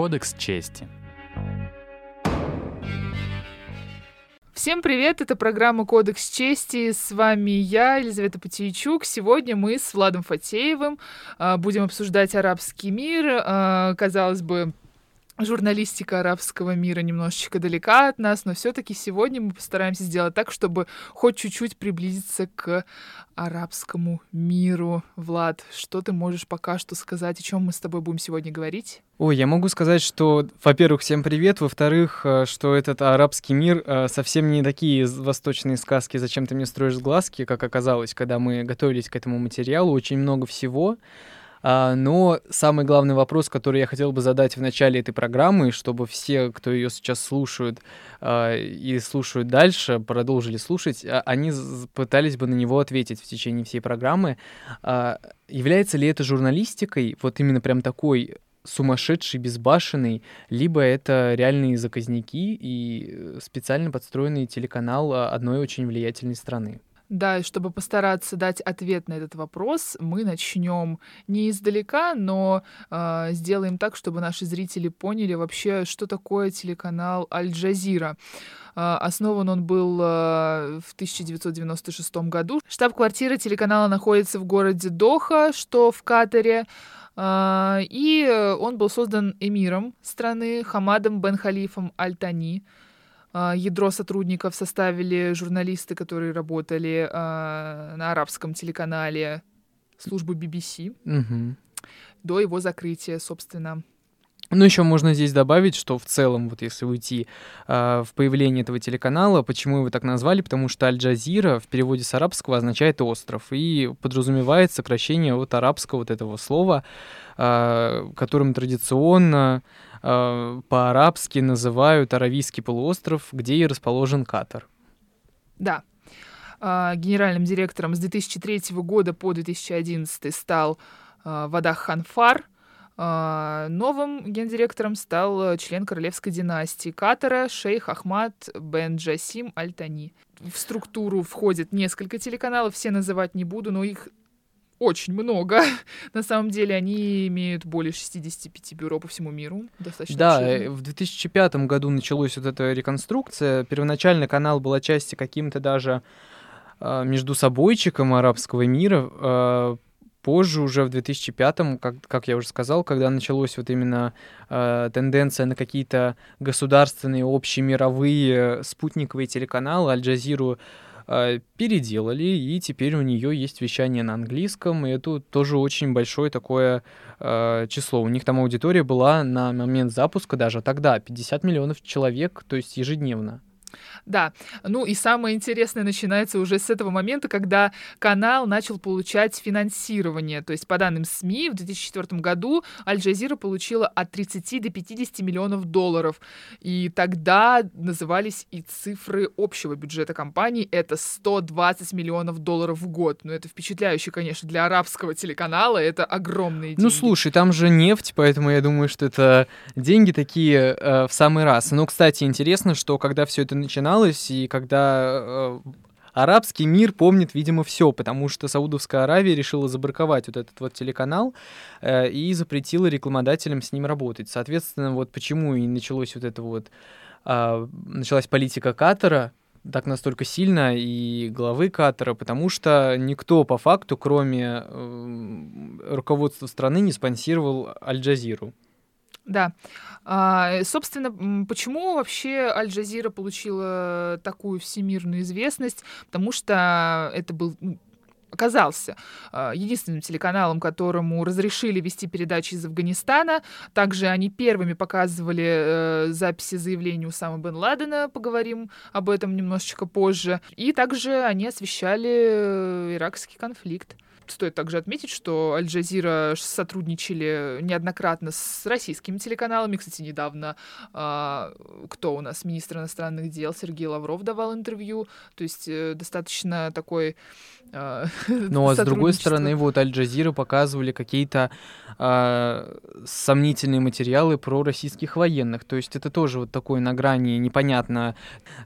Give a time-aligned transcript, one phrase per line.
[0.00, 0.88] Кодекс чести.
[4.54, 6.92] Всем привет, это программа «Кодекс чести».
[6.92, 9.04] С вами я, Елизавета Патиичук.
[9.04, 10.98] Сегодня мы с Владом Фатеевым
[11.36, 13.42] а, будем обсуждать арабский мир.
[13.44, 14.72] А, казалось бы,
[15.44, 20.86] журналистика арабского мира немножечко далека от нас, но все-таки сегодня мы постараемся сделать так, чтобы
[21.10, 22.84] хоть чуть-чуть приблизиться к
[23.34, 25.02] арабскому миру.
[25.16, 29.02] Влад, что ты можешь пока что сказать, о чем мы с тобой будем сегодня говорить?
[29.18, 34.08] Ой, я могу сказать, что, во-первых, всем привет, во-вторых, э, что этот арабский мир э,
[34.08, 39.08] совсем не такие восточные сказки «Зачем ты мне строишь глазки», как оказалось, когда мы готовились
[39.08, 40.96] к этому материалу, очень много всего.
[41.62, 46.06] А, но самый главный вопрос, который я хотел бы задать в начале этой программы, чтобы
[46.06, 47.80] все, кто ее сейчас слушают
[48.20, 51.52] а, и слушают дальше, продолжили слушать, а, они
[51.94, 54.36] пытались бы на него ответить в течение всей программы.
[55.48, 63.36] Является ли это журналистикой, вот именно прям такой сумасшедший, безбашенный, либо это реальные заказники и
[63.42, 66.80] специально подстроенный телеканал одной очень влиятельной страны?
[67.10, 73.30] Да, и чтобы постараться дать ответ на этот вопрос, мы начнем не издалека, но э,
[73.32, 78.16] сделаем так, чтобы наши зрители поняли вообще, что такое телеканал Аль-Джазира.
[78.76, 82.60] Э, основан он был э, в 1996 году.
[82.68, 86.66] Штаб-квартира телеканала находится в городе Доха, что в Катаре.
[87.18, 92.62] И он был создан эмиром страны Хамадом бен Халифом Аль-Тани.
[93.32, 99.42] А, ядро сотрудников составили журналисты, которые работали а, на арабском телеканале
[99.98, 101.56] службы BBC угу.
[102.22, 103.82] до его закрытия, собственно.
[104.52, 107.28] Ну, еще можно здесь добавить, что в целом, вот если уйти
[107.68, 110.40] э, в появление этого телеканала, почему его так назвали?
[110.40, 116.10] Потому что Аль-Джазира в переводе с арабского означает остров и подразумевает сокращение от арабского вот
[116.10, 116.82] этого слова,
[117.36, 119.62] э, которым традиционно
[120.02, 124.66] э, по-арабски называют Аравийский полуостров, где и расположен Катар.
[125.58, 125.84] Да.
[126.60, 130.78] Генеральным директором с 2003 года по 2011 стал
[131.24, 132.44] Вадах Ханфар–
[133.00, 140.12] новым гендиректором стал член королевской династии Катара шейх Ахмад бен Джасим Аль-Тани.
[140.40, 144.08] В структуру входит несколько телеканалов, все называть не буду, но их
[144.80, 145.62] очень много.
[146.14, 149.66] На самом деле они имеют более 65 бюро по всему миру.
[149.78, 150.64] Достаточно да, обширно.
[150.64, 153.64] Э, в 2005 году началась вот эта реконструкция.
[153.64, 156.02] Первоначально канал был отчасти каким-то даже
[156.80, 159.10] э, между собойчиком арабского мира.
[159.12, 159.76] Э,
[160.30, 164.12] позже, уже в 2005-м, как, как я уже сказал, когда началась вот именно
[164.48, 170.58] э, тенденция на какие-то государственные, общемировые спутниковые телеканалы, Аль-Джазиру
[171.08, 176.30] э, переделали, и теперь у нее есть вещание на английском, и это тоже очень большое
[176.30, 176.84] такое
[177.18, 178.00] э, число.
[178.00, 182.76] У них там аудитория была на момент запуска даже тогда 50 миллионов человек, то есть
[182.76, 183.42] ежедневно.
[184.06, 184.32] Да,
[184.62, 190.42] ну и самое интересное начинается уже с этого момента, когда канал начал получать финансирование.
[190.42, 195.64] То есть, по данным СМИ, в 2004 году Аль-Джазира получила от 30 до 50 миллионов
[195.64, 196.20] долларов.
[196.60, 200.68] И тогда назывались и цифры общего бюджета компании.
[200.70, 203.20] Это 120 миллионов долларов в год.
[203.24, 205.78] Ну, это впечатляюще, конечно, для арабского телеканала.
[205.78, 206.82] Это огромные ну, деньги.
[206.82, 211.44] Ну, слушай, там же нефть, поэтому я думаю, что это деньги такие э, в самый
[211.44, 211.70] раз.
[211.70, 215.60] Но, кстати, интересно, что когда все это начиналось, и когда э,
[216.12, 221.34] арабский мир помнит, видимо, все, потому что Саудовская Аравия решила забраковать вот этот вот телеканал
[221.80, 224.28] э, и запретила рекламодателям с ним работать.
[224.28, 226.70] Соответственно, вот почему и началось вот это вот,
[227.24, 229.32] э, началась политика Катара,
[229.70, 236.80] так настолько сильно и главы Катара, потому что никто по факту, кроме э, руководства страны,
[236.80, 238.52] не спонсировал Аль-Джазиру.
[239.30, 239.52] Да.
[240.04, 245.84] А, собственно, почему вообще Аль-Джазира получила такую всемирную известность?
[246.06, 247.56] Потому что это был
[248.32, 248.96] оказался
[249.32, 253.42] э, единственным телеканалом, которому разрешили вести передачи из Афганистана.
[253.74, 260.40] Также они первыми показывали э, записи заявлений Усама бен Ладена, поговорим об этом немножечко позже.
[260.56, 263.96] И также они освещали э, иракский конфликт.
[264.30, 269.76] Стоит также отметить, что Аль-Джазира сотрудничали неоднократно с российскими телеканалами.
[269.76, 270.56] Кстати, недавно
[270.94, 271.52] э,
[271.88, 275.08] кто у нас, министр иностранных дел Сергей Лавров давал интервью.
[275.34, 277.16] То есть э, достаточно такой
[277.72, 281.50] э, Ну, а с другой стороны, вот Аль-Джазира показывали какие-то
[281.98, 285.64] э, сомнительные материалы про российских военных.
[285.64, 288.14] То есть это тоже вот такое на грани непонятно.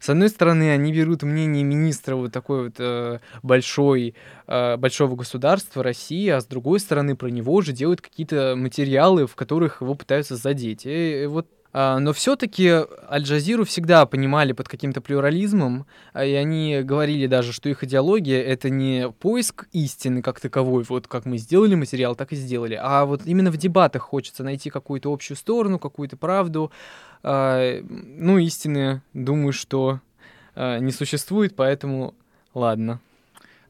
[0.01, 4.15] С одной стороны, они берут мнение министра вот такой вот э, большой,
[4.47, 9.27] э, большого государства, государство, Россия, а с другой стороны про него же делают какие-то материалы,
[9.27, 10.83] в которых его пытаются задеть.
[10.85, 11.47] И вот
[11.77, 12.69] а, но все-таки
[13.11, 18.71] Аль-Джазиру всегда понимали под каким-то плюрализмом, а, и они говорили даже, что их идеология— это
[18.71, 23.23] не поиск истины как таковой, вот как мы сделали материал, так и сделали, а вот
[23.27, 26.71] именно в дебатах хочется найти какую-то общую сторону, какую-то правду.
[27.23, 30.01] А, ну, истины, думаю, что
[30.57, 32.15] не существует, поэтому
[32.55, 33.01] ладно.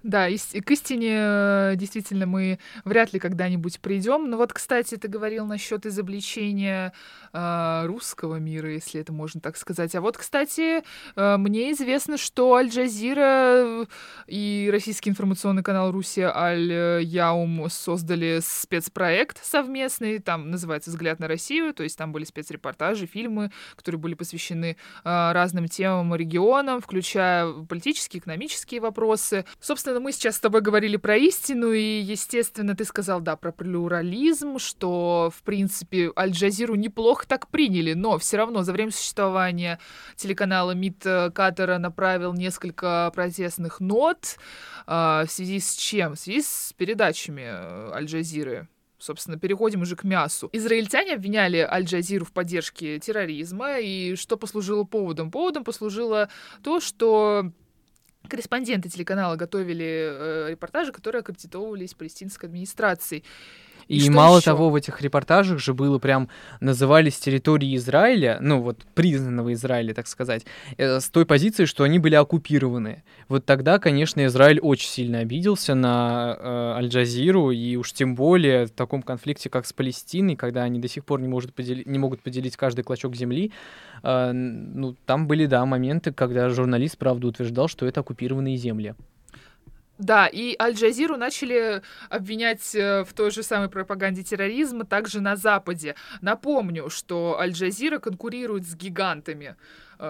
[0.04, 4.28] Да, и к истине э, действительно мы вряд ли когда-нибудь придем.
[4.28, 6.92] Но вот, кстати, ты говорил насчет изобличения
[7.32, 9.94] э, русского мира, если это можно так сказать.
[9.94, 10.82] А вот, кстати,
[11.16, 13.86] э, мне известно, что Аль-Джазира
[14.26, 21.82] и российский информационный канал Руси Аль-Яум создали спецпроект совместный, там называется «Взгляд на Россию», то
[21.82, 28.20] есть там были спецрепортажи, фильмы, которые были посвящены э, разным темам и регионам, включая политические,
[28.20, 29.46] экономические вопросы.
[29.60, 34.58] Собственно, мы сейчас с тобой говорили про истину, и, естественно, ты сказал, да, про плюрализм,
[34.58, 39.78] что, в принципе, Аль-Джазиру неплохо так приняли, но все равно за время существования
[40.16, 44.36] телеканала МИД Катара направил несколько протестных нот
[44.86, 46.14] э, в связи с чем?
[46.14, 48.68] В связи с передачами э, Аль-Джазиры.
[48.98, 50.48] Собственно, переходим уже к мясу.
[50.52, 55.30] Израильтяне обвиняли Аль-Джазиру в поддержке терроризма, и что послужило поводом?
[55.30, 56.30] Поводом послужило
[56.62, 57.52] то, что
[58.28, 63.24] корреспонденты телеканала готовили э, репортажи, которые аккредитовывались палестинской администрацией.
[63.88, 64.46] И, и мало еще?
[64.46, 66.28] того, в этих репортажах же было прям
[66.60, 70.44] назывались территории Израиля, ну вот признанного Израиля, так сказать,
[70.76, 73.02] э, с той позиции, что они были оккупированы.
[73.28, 78.70] Вот тогда, конечно, Израиль очень сильно обиделся на э, Аль-Джазиру, и уж тем более в
[78.70, 82.20] таком конфликте, как с Палестиной, когда они до сих пор не, может подели- не могут
[82.20, 83.52] поделить каждый клочок земли,
[84.02, 88.94] э, ну там были, да, моменты, когда журналист, правда, утверждал, что это оккупированные земли.
[89.98, 91.80] Да, и Аль-Джазиру начали
[92.10, 95.94] обвинять э, в той же самой пропаганде терроризма также на Западе.
[96.20, 99.54] Напомню, что Аль-Джазира конкурирует с гигантами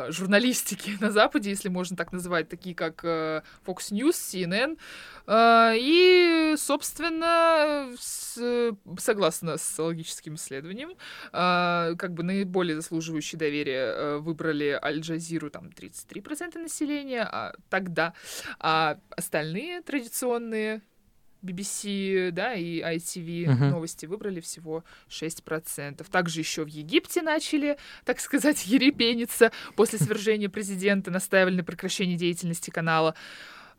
[0.08, 4.78] журналистики на Западе, если можно так называть, такие как э, Fox News, CNN.
[5.26, 10.90] Э, и, собственно, с, согласно с логическим исследованием,
[11.32, 18.14] э, как бы наиболее заслуживающие доверия э, выбрали Аль-Джазиру там 33% населения, а тогда,
[18.58, 20.82] а остальные традиционные
[21.44, 23.70] BBC, да, и ITV uh-huh.
[23.70, 26.04] новости выбрали всего 6%.
[26.10, 32.70] Также еще в Египте начали, так сказать, ерепениться после свержения президента, настаивали на прекращении деятельности
[32.70, 33.14] канала.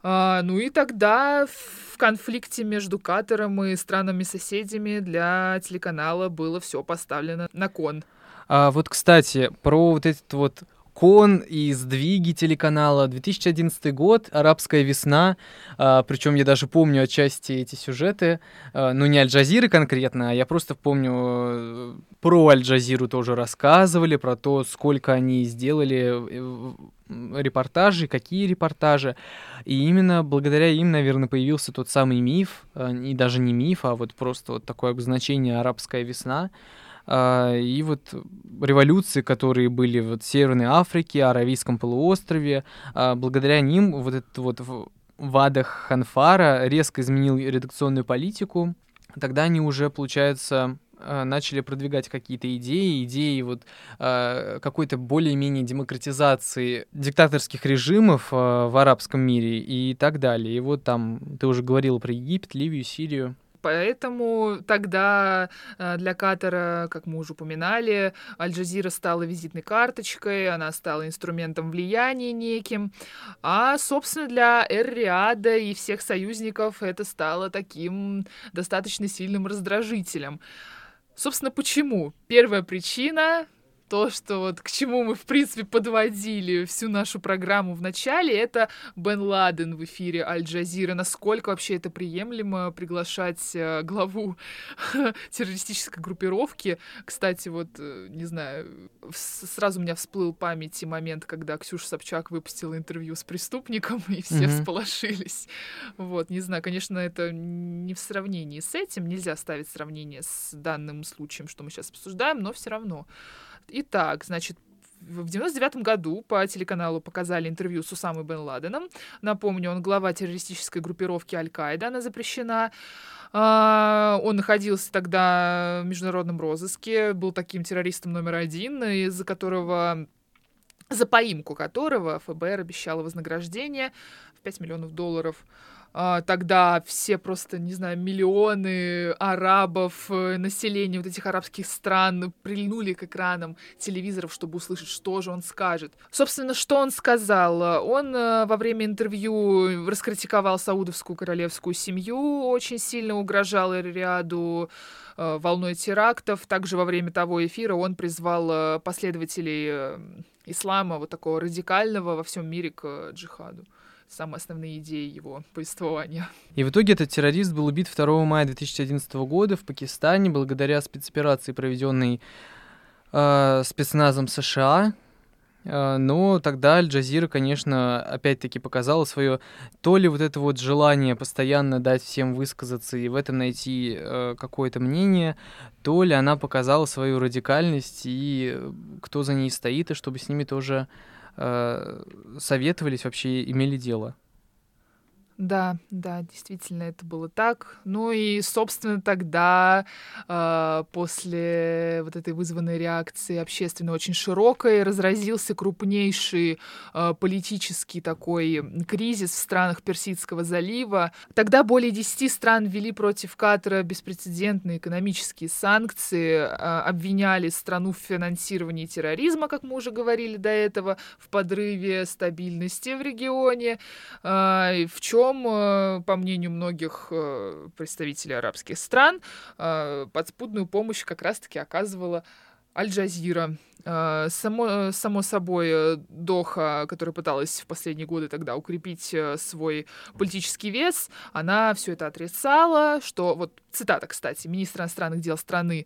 [0.03, 7.49] А, ну и тогда в конфликте между Катаром и странами-соседями для телеканала было все поставлено
[7.53, 8.03] на кон.
[8.47, 10.63] А вот, кстати, про вот этот вот
[10.95, 13.07] кон и сдвиги телеканала.
[13.07, 15.35] 2011 год, арабская весна,
[15.77, 18.39] а, причем я даже помню отчасти эти сюжеты,
[18.73, 24.37] а, ну не Аль-Джазиры конкретно, а я просто помню э, про Аль-Джазиру тоже рассказывали, про
[24.37, 26.73] то, сколько они сделали э,
[27.41, 29.17] репортажи, какие репортажи.
[29.65, 33.97] И именно благодаря им, наверное, появился тот самый миф, а, и даже не миф, а
[33.97, 36.51] вот просто вот такое обозначение «арабская весна»,
[37.07, 38.13] и вот
[38.61, 42.63] революции, которые были вот в Северной Африке, Аравийском полуострове,
[42.93, 44.61] а, благодаря ним вот этот вот
[45.17, 48.75] Вадах Ханфара резко изменил редакционную политику.
[49.19, 53.63] Тогда они уже, получается, а, начали продвигать какие-то идеи, идеи вот
[53.97, 60.57] какой-то более-менее демократизации диктаторских режимов в арабском мире и так далее.
[60.57, 63.35] И вот там ты уже говорил про Египет, Ливию, Сирию.
[63.65, 71.07] Поэтому тогда э, для Катара, как мы уже упоминали, Аль-Джазира стала визитной карточкой, она стала
[71.07, 72.91] инструментом влияния неким,
[73.41, 80.39] а, собственно, для Эр-Риада и всех союзников это стало таким достаточно сильным раздражителем.
[81.15, 82.13] Собственно, почему?
[82.27, 83.47] Первая причина
[83.87, 88.69] то, что вот к чему мы, в принципе, подводили всю нашу программу в начале, это
[88.95, 90.93] Бен Ладен в эфире Аль-Джазира.
[90.93, 94.37] Насколько вообще это приемлемо приглашать э, главу
[95.29, 96.79] террористической группировки?
[97.05, 102.75] Кстати, вот, э, не знаю, сразу у меня всплыл памяти момент, когда Ксюша Собчак выпустила
[102.75, 104.59] интервью с преступником, и все mm-hmm.
[104.59, 105.47] всполошились.
[105.97, 111.03] Вот, не знаю, конечно, это не в сравнении с этим, нельзя ставить сравнение с данным
[111.03, 113.05] случаем, что мы сейчас обсуждаем, но все равно.
[113.67, 114.57] Итак, значит,
[115.01, 118.89] в 99 году по телеканалу показали интервью с Усамой Бен Ладеном.
[119.21, 122.71] Напомню, он глава террористической группировки Аль-Каида, она запрещена.
[123.33, 130.07] А, он находился тогда в международном розыске, был таким террористом номер один, из-за которого
[130.89, 133.91] за поимку которого ФБР обещало вознаграждение
[134.35, 135.43] в 5 миллионов долларов.
[135.97, 142.91] А, тогда все просто, не знаю, миллионы арабов, э, населения вот этих арабских стран прильнули
[142.91, 145.93] к экранам телевизоров, чтобы услышать, что же он скажет.
[146.11, 147.61] Собственно, что он сказал?
[147.89, 154.69] Он э, во время интервью раскритиковал саудовскую королевскую семью, очень сильно угрожал Риаду
[155.15, 156.45] э, волной терактов.
[156.45, 159.97] Также во время того эфира он призвал последователей
[160.45, 163.63] ислама, вот такого радикального во всем мире к джихаду
[164.09, 166.29] самые основные идеи его повествования.
[166.55, 171.51] И в итоге этот террорист был убит 2 мая 2011 года в Пакистане благодаря спецоперации,
[171.51, 172.21] проведенной
[173.11, 174.93] э, спецназом США.
[175.65, 179.39] Э, но тогда Аль-Джазира, конечно, опять-таки показала свое
[179.81, 184.35] то ли вот это вот желание постоянно дать всем высказаться и в этом найти э,
[184.37, 185.35] какое-то мнение,
[185.83, 188.59] то ли она показала свою радикальность и
[189.01, 190.87] кто за ней стоит, и чтобы с ними тоже
[191.37, 194.15] советовались, вообще имели дело.
[195.37, 197.79] Да, да, действительно, это было так.
[197.83, 199.85] Ну и, собственно, тогда,
[200.29, 206.57] э, после вот этой вызванной реакции общественно очень широкой, разразился крупнейший
[206.93, 211.11] э, политический такой кризис в странах Персидского залива.
[211.33, 218.85] Тогда более 10 стран ввели против Катара беспрецедентные экономические санкции, э, обвиняли страну в финансировании
[218.85, 223.79] терроризма, как мы уже говорили до этого, в подрыве стабильности в регионе,
[224.23, 229.21] э, в чем чем, э, по мнению многих э, представителей арабских стран,
[229.57, 232.23] э, подспудную помощь как раз-таки оказывала
[232.75, 233.57] Аль-Джазира.
[233.85, 239.85] Само, само собой, Доха, которая пыталась в последние годы тогда укрепить свой
[240.17, 245.85] политический вес, она все это отрицала, что, вот цитата, кстати, министр иностранных дел страны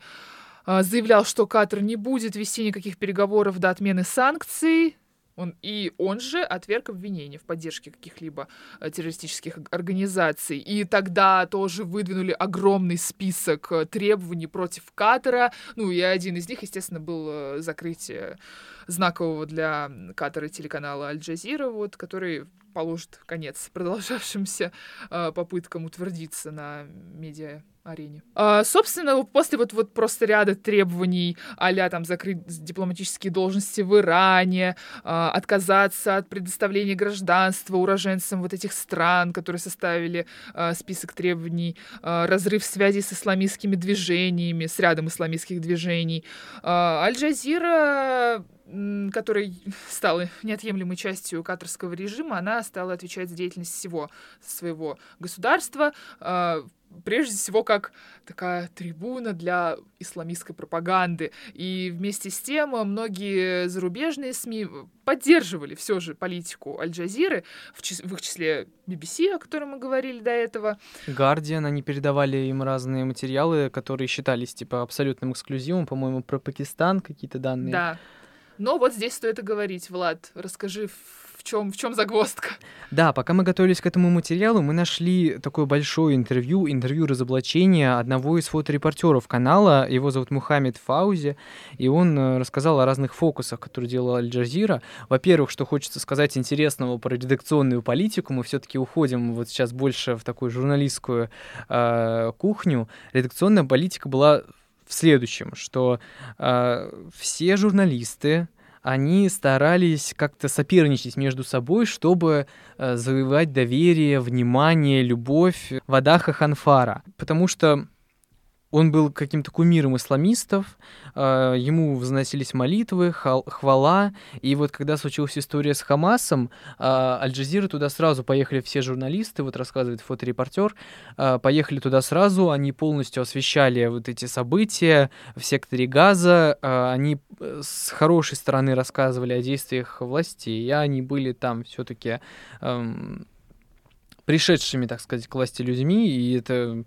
[0.66, 4.96] заявлял, что Катар не будет вести никаких переговоров до отмены санкций,
[5.40, 8.48] он, и он же отверг обвинения в поддержке каких-либо
[8.82, 10.58] э, террористических организаций.
[10.58, 15.52] И тогда тоже выдвинули огромный список э, требований против Катара.
[15.78, 18.38] Ну, и один из них, естественно, был э, закрытие
[18.90, 24.72] знакового для Катара телеканала Аль-Джазира, вот, который положит конец продолжавшимся
[25.10, 28.24] э, попыткам утвердиться на медиа арене.
[28.36, 34.76] А, собственно, после вот, вот просто ряда требований а там закрыть дипломатические должности в Иране,
[35.04, 42.28] а, отказаться от предоставления гражданства уроженцам вот этих стран, которые составили а, список требований, а,
[42.28, 46.26] разрыв связи с исламистскими движениями, с рядом исламистских движений.
[46.62, 48.44] А, Аль-Джазира
[49.12, 49.54] который
[49.90, 54.10] стал неотъемлемой частью катарского режима, она стала отвечать за деятельность всего
[54.42, 56.64] своего государства, а,
[57.04, 57.92] прежде всего как
[58.26, 61.32] такая трибуна для исламистской пропаганды.
[61.54, 64.68] И вместе с тем многие зарубежные СМИ
[65.06, 70.32] поддерживали все же политику Аль-Джазиры, в, в их числе BBC, о котором мы говорили до
[70.32, 70.78] этого.
[71.08, 77.40] Guardian, они передавали им разные материалы, которые считались типа абсолютным эксклюзивом, по-моему, про Пакистан какие-то
[77.40, 77.72] данные.
[77.72, 78.00] Да.
[78.60, 80.90] Но вот здесь стоит и говорить, Влад, расскажи,
[81.38, 82.50] в чем, в чем загвоздка?
[82.92, 88.38] Да, пока мы готовились к этому материалу, мы нашли такое большое интервью, интервью разоблачения одного
[88.38, 89.90] из фоторепортеров канала.
[89.90, 91.38] Его зовут Мухаммед Фаузи,
[91.78, 94.82] и он э, рассказал о разных фокусах, которые делала Аль-Джазира.
[95.08, 100.26] Во-первых, что хочется сказать интересного про редакционную политику, мы все-таки уходим вот сейчас больше в
[100.26, 101.30] такую журналистскую
[101.70, 102.90] э, кухню.
[103.14, 104.44] Редакционная политика была
[104.90, 106.00] в следующем, что
[106.40, 108.48] э, все журналисты,
[108.82, 117.04] они старались как-то соперничать между собой, чтобы э, завоевать доверие, внимание, любовь Вадаха Ханфара.
[117.18, 117.88] Потому что
[118.72, 120.78] он был каким-то кумиром исламистов,
[121.16, 127.90] э, ему возносились молитвы, хвала, и вот когда случилась история с Хамасом, э, Аль-Джазира туда
[127.90, 130.76] сразу поехали все журналисты, вот рассказывает фоторепортер,
[131.18, 137.18] э, поехали туда сразу, они полностью освещали вот эти события в секторе Газа, э, они
[137.40, 142.20] с хорошей стороны рассказывали о действиях властей, и они были там все-таки...
[142.62, 142.94] Э,
[144.26, 146.84] пришедшими, так сказать, к власти людьми, и это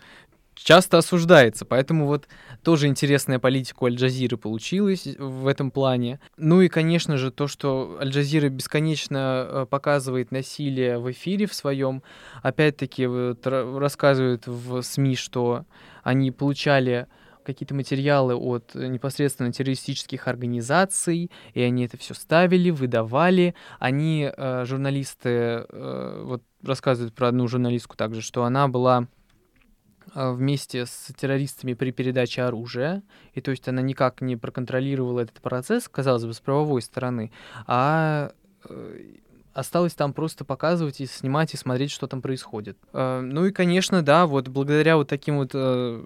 [0.54, 1.64] часто осуждается.
[1.64, 2.28] Поэтому вот
[2.62, 6.20] тоже интересная политика у Аль-Джазиры получилась в этом плане.
[6.36, 12.02] Ну и, конечно же, то, что Аль-Джазира бесконечно э, показывает насилие в эфире в своем.
[12.42, 15.64] Опять-таки вот, рассказывают в СМИ, что
[16.02, 17.06] они получали
[17.44, 23.54] какие-то материалы от непосредственно террористических организаций, и они это все ставили, выдавали.
[23.78, 25.28] Они, э, журналисты,
[25.68, 29.08] э, вот рассказывают про одну журналистку также, что она была
[30.14, 33.02] вместе с террористами при передаче оружия,
[33.34, 37.32] и то есть она никак не проконтролировала этот процесс, казалось бы, с правовой стороны,
[37.66, 38.32] а
[38.68, 39.00] э,
[39.54, 42.76] осталось там просто показывать и снимать и смотреть, что там происходит.
[42.92, 46.02] Э, ну и, конечно, да, вот благодаря вот таким вот, э,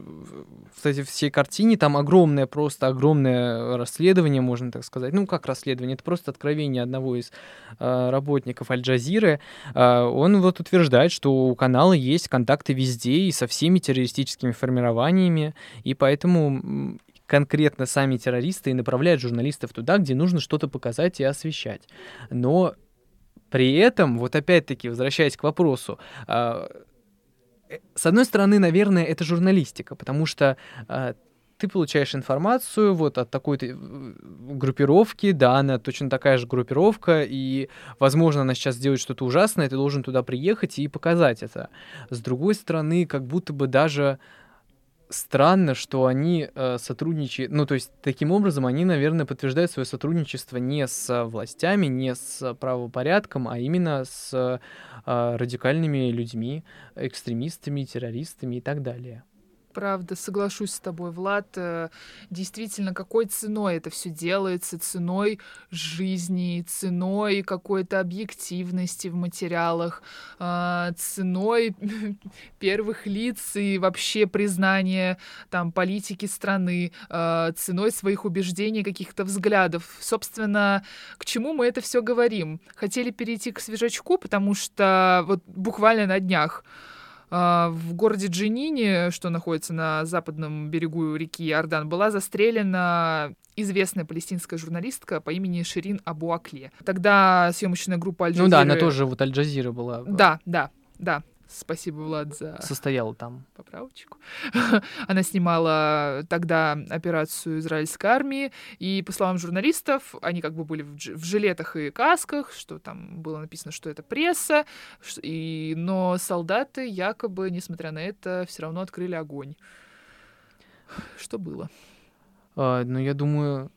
[0.75, 5.13] кстати, всей картине, там огромное, просто огромное расследование, можно так сказать.
[5.13, 5.95] Ну, как расследование?
[5.95, 7.33] Это просто откровение одного из
[7.79, 9.41] э, работников Аль-Джазиры.
[9.75, 15.95] Он вот утверждает, что у канала есть контакты везде и со всеми террористическими формированиями, и
[15.95, 21.83] поэтому конкретно сами террористы и направляют журналистов туда, где нужно что-то показать и освещать.
[22.31, 22.75] Но
[23.57, 26.69] при этом, вот опять-таки, возвращаясь к вопросу, а,
[27.71, 30.59] э, с одной стороны, наверное, это журналистика, потому что
[30.89, 31.15] а,
[31.57, 37.71] ты получаешь информацию вот от такой-то э, группировки, да, она точно такая же группировка, и,
[37.99, 41.71] возможно, она сейчас делает что-то ужасное, ты должен туда приехать и показать это.
[42.11, 44.19] С другой стороны, как будто бы даже
[45.09, 50.57] странно, что они э, сотрудничают, ну, то есть, таким образом, они, наверное, подтверждают свое сотрудничество
[50.57, 54.59] не с властями, не с правопорядком, а именно с э,
[55.05, 59.25] радикальными людьми, экстремистами, террористами и так далее
[59.77, 61.49] правда, соглашусь с тобой, Влад.
[61.57, 61.91] Э,
[62.31, 64.79] действительно, какой ценой это все делается?
[64.79, 65.39] Ценой
[65.71, 70.03] жизни, ценой какой-то объективности в материалах,
[70.39, 71.77] э, ценой
[72.59, 75.19] первых лиц и вообще признания
[75.51, 79.99] там политики страны, э, ценой своих убеждений, каких-то взглядов.
[80.01, 80.85] Собственно,
[81.19, 82.61] к чему мы это все говорим?
[82.77, 86.65] Хотели перейти к свежачку, потому что вот буквально на днях
[87.31, 95.21] в городе Джинине, что находится на западном берегу реки Иордан, была застрелена известная палестинская журналистка
[95.21, 96.71] по имени Ширин Абу Акле.
[96.85, 98.45] Тогда съемочная группа Аль-Джазиры...
[98.45, 100.03] Ну да, она тоже вот Аль-Джазира была.
[100.05, 101.23] Да, да, да.
[101.49, 102.61] Спасибо, Влад, за...
[102.61, 103.45] Состояла там.
[103.55, 104.19] Поправочку.
[105.07, 110.95] Она снимала тогда операцию израильской армии, и, по словам журналистов, они как бы были в,
[110.97, 114.67] дж- в жилетах и касках, что там было написано, что это пресса,
[115.23, 115.75] и...
[115.77, 119.55] но солдаты якобы, несмотря на это, все равно открыли огонь.
[121.19, 121.71] Что было?
[122.57, 123.71] А, ну, я думаю,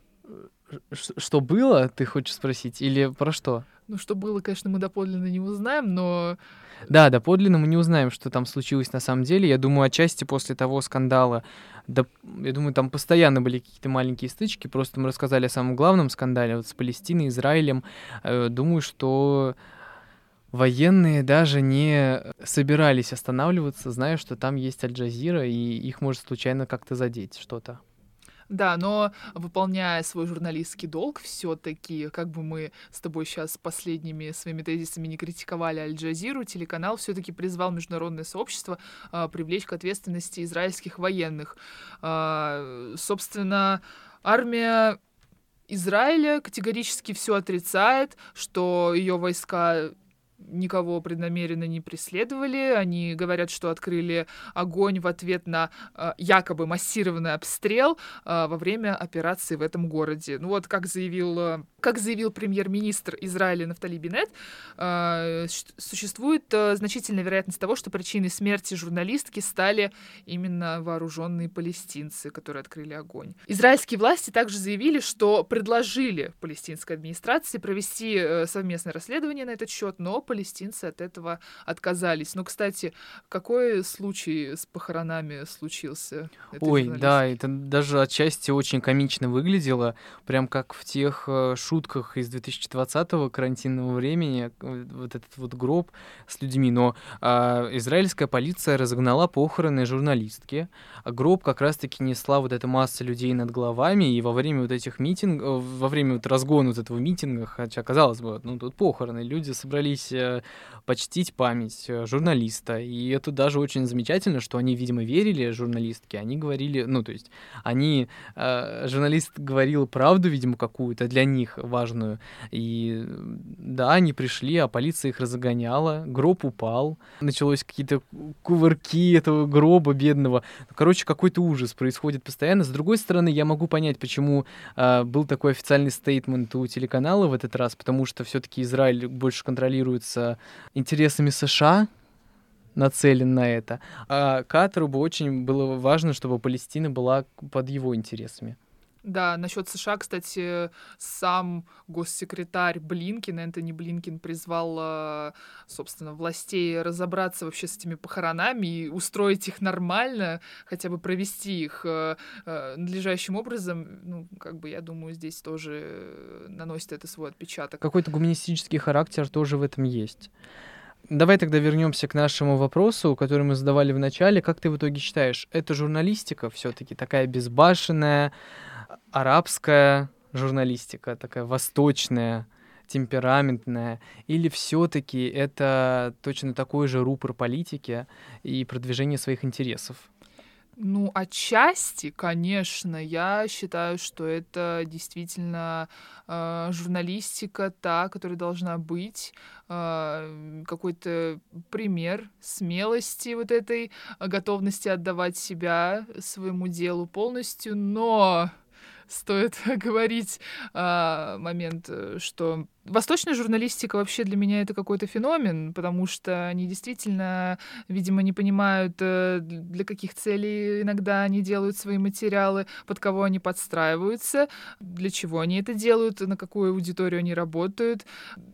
[0.91, 3.63] что было, ты хочешь спросить, или про что?
[3.89, 6.37] Ну, что было, конечно, мы доподлинно не узнаем, но...
[6.89, 9.49] Да, доподлинно мы не узнаем, что там случилось на самом деле.
[9.49, 11.43] Я думаю, отчасти после того скандала,
[11.87, 12.05] да,
[12.43, 16.57] я думаю, там постоянно были какие-то маленькие стычки, просто мы рассказали о самом главном скандале
[16.57, 17.83] вот с Палестиной, Израилем.
[18.21, 19.55] Э, думаю, что
[20.51, 26.93] военные даже не собирались останавливаться, зная, что там есть Аль-Джазира, и их может случайно как-то
[26.93, 27.79] задеть что-то.
[28.49, 34.63] Да, но выполняя свой журналистский долг, все-таки, как бы мы с тобой сейчас последними своими
[34.63, 38.79] тезисами не критиковали Аль-Джазиру, телеканал все-таки призвал международное сообщество
[39.11, 41.57] а, привлечь к ответственности израильских военных.
[42.01, 43.83] А, собственно,
[44.23, 44.99] армия
[45.67, 49.91] Израиля категорически все отрицает, что ее войска
[50.47, 52.73] никого преднамеренно не преследовали.
[52.75, 58.95] Они говорят, что открыли огонь в ответ на э, якобы массированный обстрел э, во время
[58.95, 60.37] операции в этом городе.
[60.39, 64.29] Ну вот, как заявил, э, как заявил премьер-министр Израиля Нафтали Бинет,
[64.77, 65.47] э,
[65.77, 69.91] существует э, значительная вероятность того, что причиной смерти журналистки стали
[70.25, 73.33] именно вооруженные палестинцы, которые открыли огонь.
[73.47, 79.95] Израильские власти также заявили, что предложили палестинской администрации провести э, совместное расследование на этот счет,
[79.99, 82.35] но палестинцы от этого отказались.
[82.35, 82.93] Ну, кстати,
[83.29, 86.29] какой случай с похоронами случился?
[86.61, 89.95] Ой, да, это даже отчасти очень комично выглядело,
[90.27, 95.89] прям как в тех э, шутках из 2020-го карантинного времени, вот этот вот гроб
[96.27, 96.69] с людьми.
[96.69, 97.27] Но э,
[97.77, 100.69] израильская полиция разогнала похороны журналистки,
[101.03, 104.71] а гроб как раз-таки несла вот эта масса людей над головами, и во время вот
[104.71, 109.23] этих митингов, во время вот разгона вот этого митинга, хотя, казалось бы, ну, тут похороны,
[109.23, 110.18] люди собрались Э,
[110.89, 112.79] почтить память э, журналиста.
[112.79, 116.17] И это даже очень замечательно, что они, видимо, верили журналистке.
[116.17, 117.29] Они говорили, ну, то есть,
[117.63, 122.17] они, э, журналист говорил правду, видимо, какую-то для них важную.
[122.49, 128.01] И да, они пришли, а полиция их разгоняла, гроб упал, началось какие-то
[128.41, 130.41] кувырки этого гроба бедного.
[130.73, 132.63] Короче, какой-то ужас происходит постоянно.
[132.63, 137.33] С другой стороны, я могу понять, почему э, был такой официальный стейтмент у телеканала в
[137.33, 140.37] этот раз, потому что все-таки Израиль больше контролирует с
[140.73, 141.87] интересами США,
[142.75, 143.79] нацелен на это.
[144.07, 148.57] А Катару бы очень было важно, чтобы Палестина была под его интересами.
[149.03, 155.31] Да, насчет США, кстати, сам госсекретарь Блинкин, Энтони Блинкин, призвал, э,
[155.67, 161.81] собственно, властей разобраться вообще с этими похоронами и устроить их нормально, хотя бы провести их
[161.85, 163.99] э, э, надлежащим образом.
[164.03, 167.79] Ну, как бы, я думаю, здесь тоже наносит это свой отпечаток.
[167.79, 170.29] Какой-то гуманистический характер тоже в этом есть.
[171.09, 174.43] Давай тогда вернемся к нашему вопросу, который мы задавали в начале.
[174.43, 178.31] Как ты в итоге считаешь, это журналистика все-таки такая безбашенная,
[179.11, 182.45] арабская журналистика, такая восточная,
[182.85, 188.05] темпераментная, или все-таки это точно такой же рупор политики
[188.43, 189.97] и продвижение своих интересов?
[190.81, 195.89] Ну, отчасти, конечно, я считаю, что это действительно
[196.25, 199.33] э, журналистика та, которая должна быть,
[199.67, 208.49] э, какой-то пример смелости вот этой, готовности отдавать себя своему делу полностью, но
[209.09, 210.39] стоит говорить
[210.73, 216.65] а, момент, э, что Восточная журналистика вообще для меня это какой-то феномен, потому что они
[216.65, 223.23] действительно, видимо, не понимают, э, для каких целей иногда они делают свои материалы, под кого
[223.23, 224.47] они подстраиваются,
[224.79, 228.05] для чего они это делают, на какую аудиторию они работают,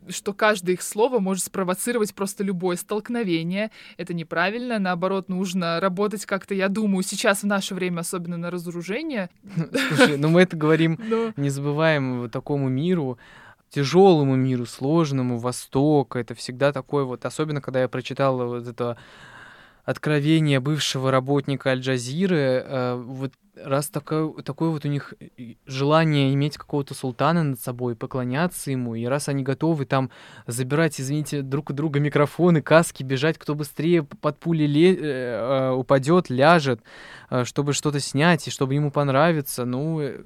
[0.08, 3.70] что каждое их слово может спровоцировать просто любое столкновение.
[3.96, 9.30] Это неправильно, наоборот, нужно работать как-то, я думаю, сейчас в наше время, особенно на разоружение.
[9.88, 10.98] Слушай, ну мы это говорим,
[11.36, 13.18] не забываем такому миру,
[13.70, 16.18] тяжелому миру, сложному, Востока.
[16.18, 18.96] Это всегда такой вот, особенно когда я прочитал вот это
[19.84, 25.14] откровение бывшего работника Аль-Джазиры, э, вот раз такое, такое вот у них
[25.64, 30.10] желание иметь какого-то султана над собой, поклоняться ему, и раз они готовы там
[30.46, 35.70] забирать, извините, друг у друга микрофоны, каски, бежать, кто быстрее под пули ле- э, э,
[35.70, 36.80] упадет, ляжет,
[37.30, 40.18] э, чтобы что-то снять, и чтобы ему понравится, ну, э,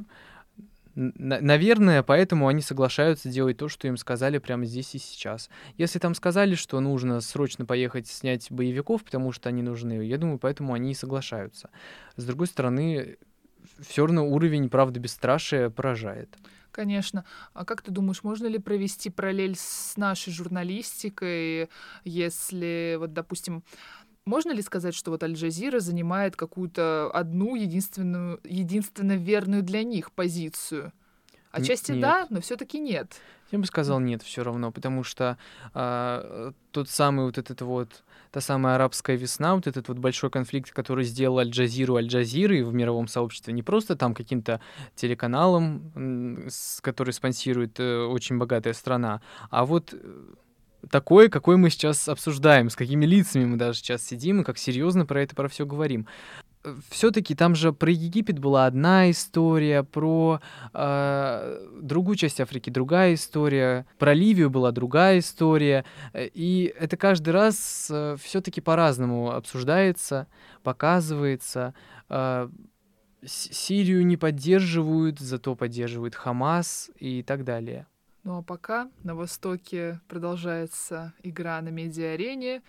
[0.95, 5.49] Наверное, поэтому они соглашаются делать то, что им сказали прямо здесь и сейчас.
[5.77, 10.39] Если там сказали, что нужно срочно поехать снять боевиков, потому что они нужны, я думаю,
[10.39, 11.71] поэтому они и соглашаются.
[12.17, 13.19] С другой стороны,
[13.81, 16.37] все равно уровень правды бесстрашия поражает.
[16.73, 17.25] Конечно.
[17.53, 21.69] А как ты думаешь, можно ли провести параллель с нашей журналистикой,
[22.05, 23.65] если, вот, допустим,
[24.25, 30.93] можно ли сказать, что вот Аль-Джазира занимает какую-то одну единственную, единственно верную для них позицию?
[31.53, 32.01] Отчасти нет.
[32.01, 33.21] да, но все-таки нет.
[33.51, 35.37] Я бы сказал нет, все равно, потому что
[35.75, 40.71] э, тот самый вот этот вот та самая арабская весна, вот этот вот большой конфликт,
[40.71, 44.61] который сделал Аль-Джазиру Аль-Джазиры в мировом сообществе, не просто там каким-то
[44.95, 49.99] телеканалом, с, который спонсирует э, очень богатая страна, а вот э,
[50.89, 55.07] такой, какой мы сейчас обсуждаем, с какими лицами мы даже сейчас сидим и как серьезно
[55.07, 56.07] про это, про все говорим.
[56.91, 60.41] Все-таки там же про Египет была одна история, про
[60.75, 67.89] э, другую часть Африки другая история, про Ливию была другая история, и это каждый раз
[67.91, 70.27] э, все-таки по-разному обсуждается,
[70.63, 71.73] показывается.
[72.11, 72.51] Э,
[73.25, 77.87] Сирию не поддерживают, зато поддерживают Хамас и так далее.
[78.31, 82.63] Ну а пока на Востоке продолжается игра на медиа-арене,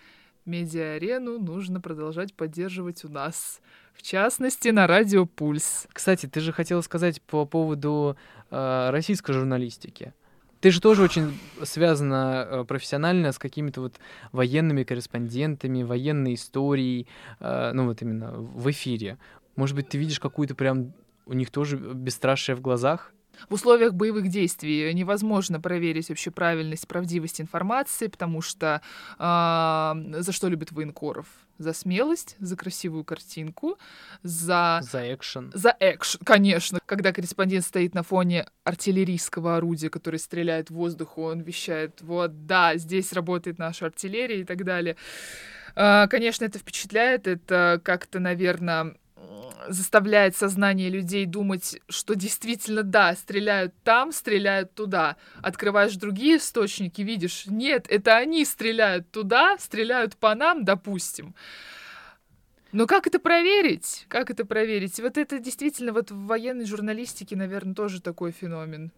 [0.44, 3.60] медиа-арену нужно продолжать поддерживать у нас.
[3.94, 5.86] В частности, на радио «Пульс».
[5.92, 8.16] Кстати, ты же хотела сказать по поводу
[8.50, 10.12] э, российской журналистики.
[10.58, 14.00] Ты же тоже очень связана э, профессионально с какими-то вот
[14.32, 17.06] военными корреспондентами, военной историей,
[17.38, 19.16] э, ну вот именно в эфире.
[19.54, 20.92] Может быть, ты видишь какую-то прям
[21.24, 23.12] у них тоже бесстрашие в глазах?
[23.48, 28.82] В условиях боевых действий невозможно проверить вообще правильность, правдивость информации, потому что
[29.18, 31.26] э, за что любят военкоров?
[31.58, 33.78] За смелость, за красивую картинку,
[34.22, 34.80] за...
[34.90, 35.52] За экшен.
[35.54, 36.80] За экшен, конечно.
[36.86, 42.76] Когда корреспондент стоит на фоне артиллерийского орудия, которое стреляет в воздух, он вещает, вот, да,
[42.76, 44.96] здесь работает наша артиллерия и так далее.
[45.76, 48.96] Э, конечно, это впечатляет, это как-то, наверное,
[49.68, 55.16] заставляет сознание людей думать, что действительно, да, стреляют там, стреляют туда.
[55.42, 61.34] Открываешь другие источники, видишь, нет, это они стреляют туда, стреляют по нам, допустим.
[62.72, 64.06] Но как это проверить?
[64.08, 64.98] Как это проверить?
[64.98, 68.92] Вот это действительно вот в военной журналистике, наверное, тоже такой феномен.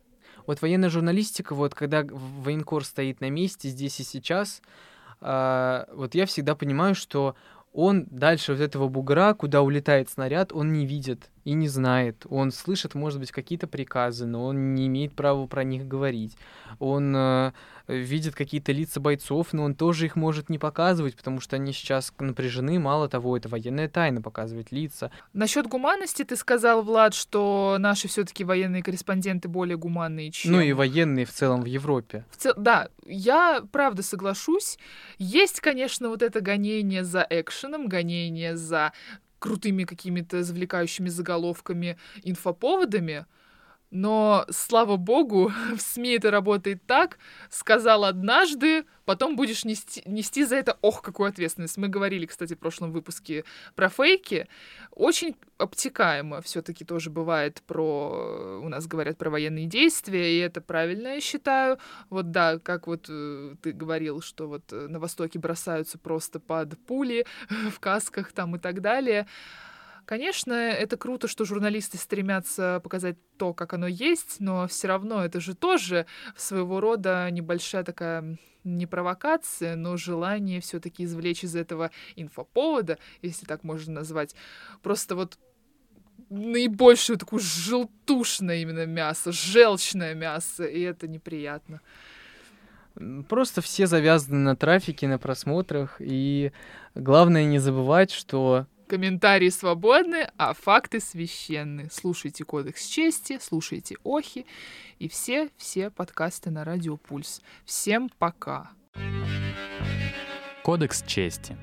[0.46, 4.62] Вот военная журналистика, вот когда военкор стоит на месте здесь и сейчас,
[5.20, 7.34] э, вот я всегда понимаю, что
[7.74, 11.30] он дальше вот этого бугра, куда улетает снаряд, он не видит.
[11.44, 12.26] И не знает.
[12.28, 16.36] Он слышит, может быть, какие-то приказы, но он не имеет права про них говорить.
[16.78, 17.52] Он э,
[17.86, 22.12] видит какие-то лица бойцов, но он тоже их может не показывать, потому что они сейчас
[22.18, 22.78] напряжены.
[22.78, 25.10] Мало того, это военная тайна показывать лица.
[25.32, 30.52] Насчет гуманности ты сказал, Влад, что наши все-таки военные корреспонденты более гуманные, чем...
[30.52, 32.24] Ну и военные в целом в Европе.
[32.30, 32.54] В цел...
[32.56, 34.78] Да, я правда соглашусь.
[35.18, 38.92] Есть, конечно, вот это гонение за экшеном, гонение за
[39.44, 43.26] крутыми какими-то завлекающими заголовками, инфоповодами,
[43.94, 47.18] но, слава богу, в СМИ это работает так.
[47.48, 51.76] Сказал однажды, потом будешь нести, нести за это, ох, какую ответственность.
[51.76, 53.44] Мы говорили, кстати, в прошлом выпуске
[53.76, 54.48] про фейки.
[54.90, 58.60] Очень обтекаемо все-таки тоже бывает про...
[58.64, 61.78] У нас говорят про военные действия, и это правильно, я считаю.
[62.10, 66.76] Вот да, как вот э, ты говорил, что вот э, на Востоке бросаются просто под
[66.84, 67.26] пули
[67.70, 69.28] в касках там и так далее.
[70.06, 75.40] Конечно, это круто, что журналисты стремятся показать то, как оно есть, но все равно это
[75.40, 82.98] же тоже своего рода небольшая такая не провокация, но желание все-таки извлечь из этого инфоповода,
[83.22, 84.34] если так можно назвать,
[84.82, 85.38] просто вот
[86.28, 91.80] наибольшую такую желтушное именно мясо, желчное мясо, и это неприятно.
[93.28, 96.52] Просто все завязаны на трафике, на просмотрах, и
[96.94, 101.88] главное не забывать, что Комментарии свободны, а факты священны.
[101.90, 104.46] Слушайте Кодекс чести, слушайте Охи
[104.98, 107.42] и все-все подкасты на Радио Пульс.
[107.64, 108.70] Всем пока.
[110.62, 111.56] Кодекс чести.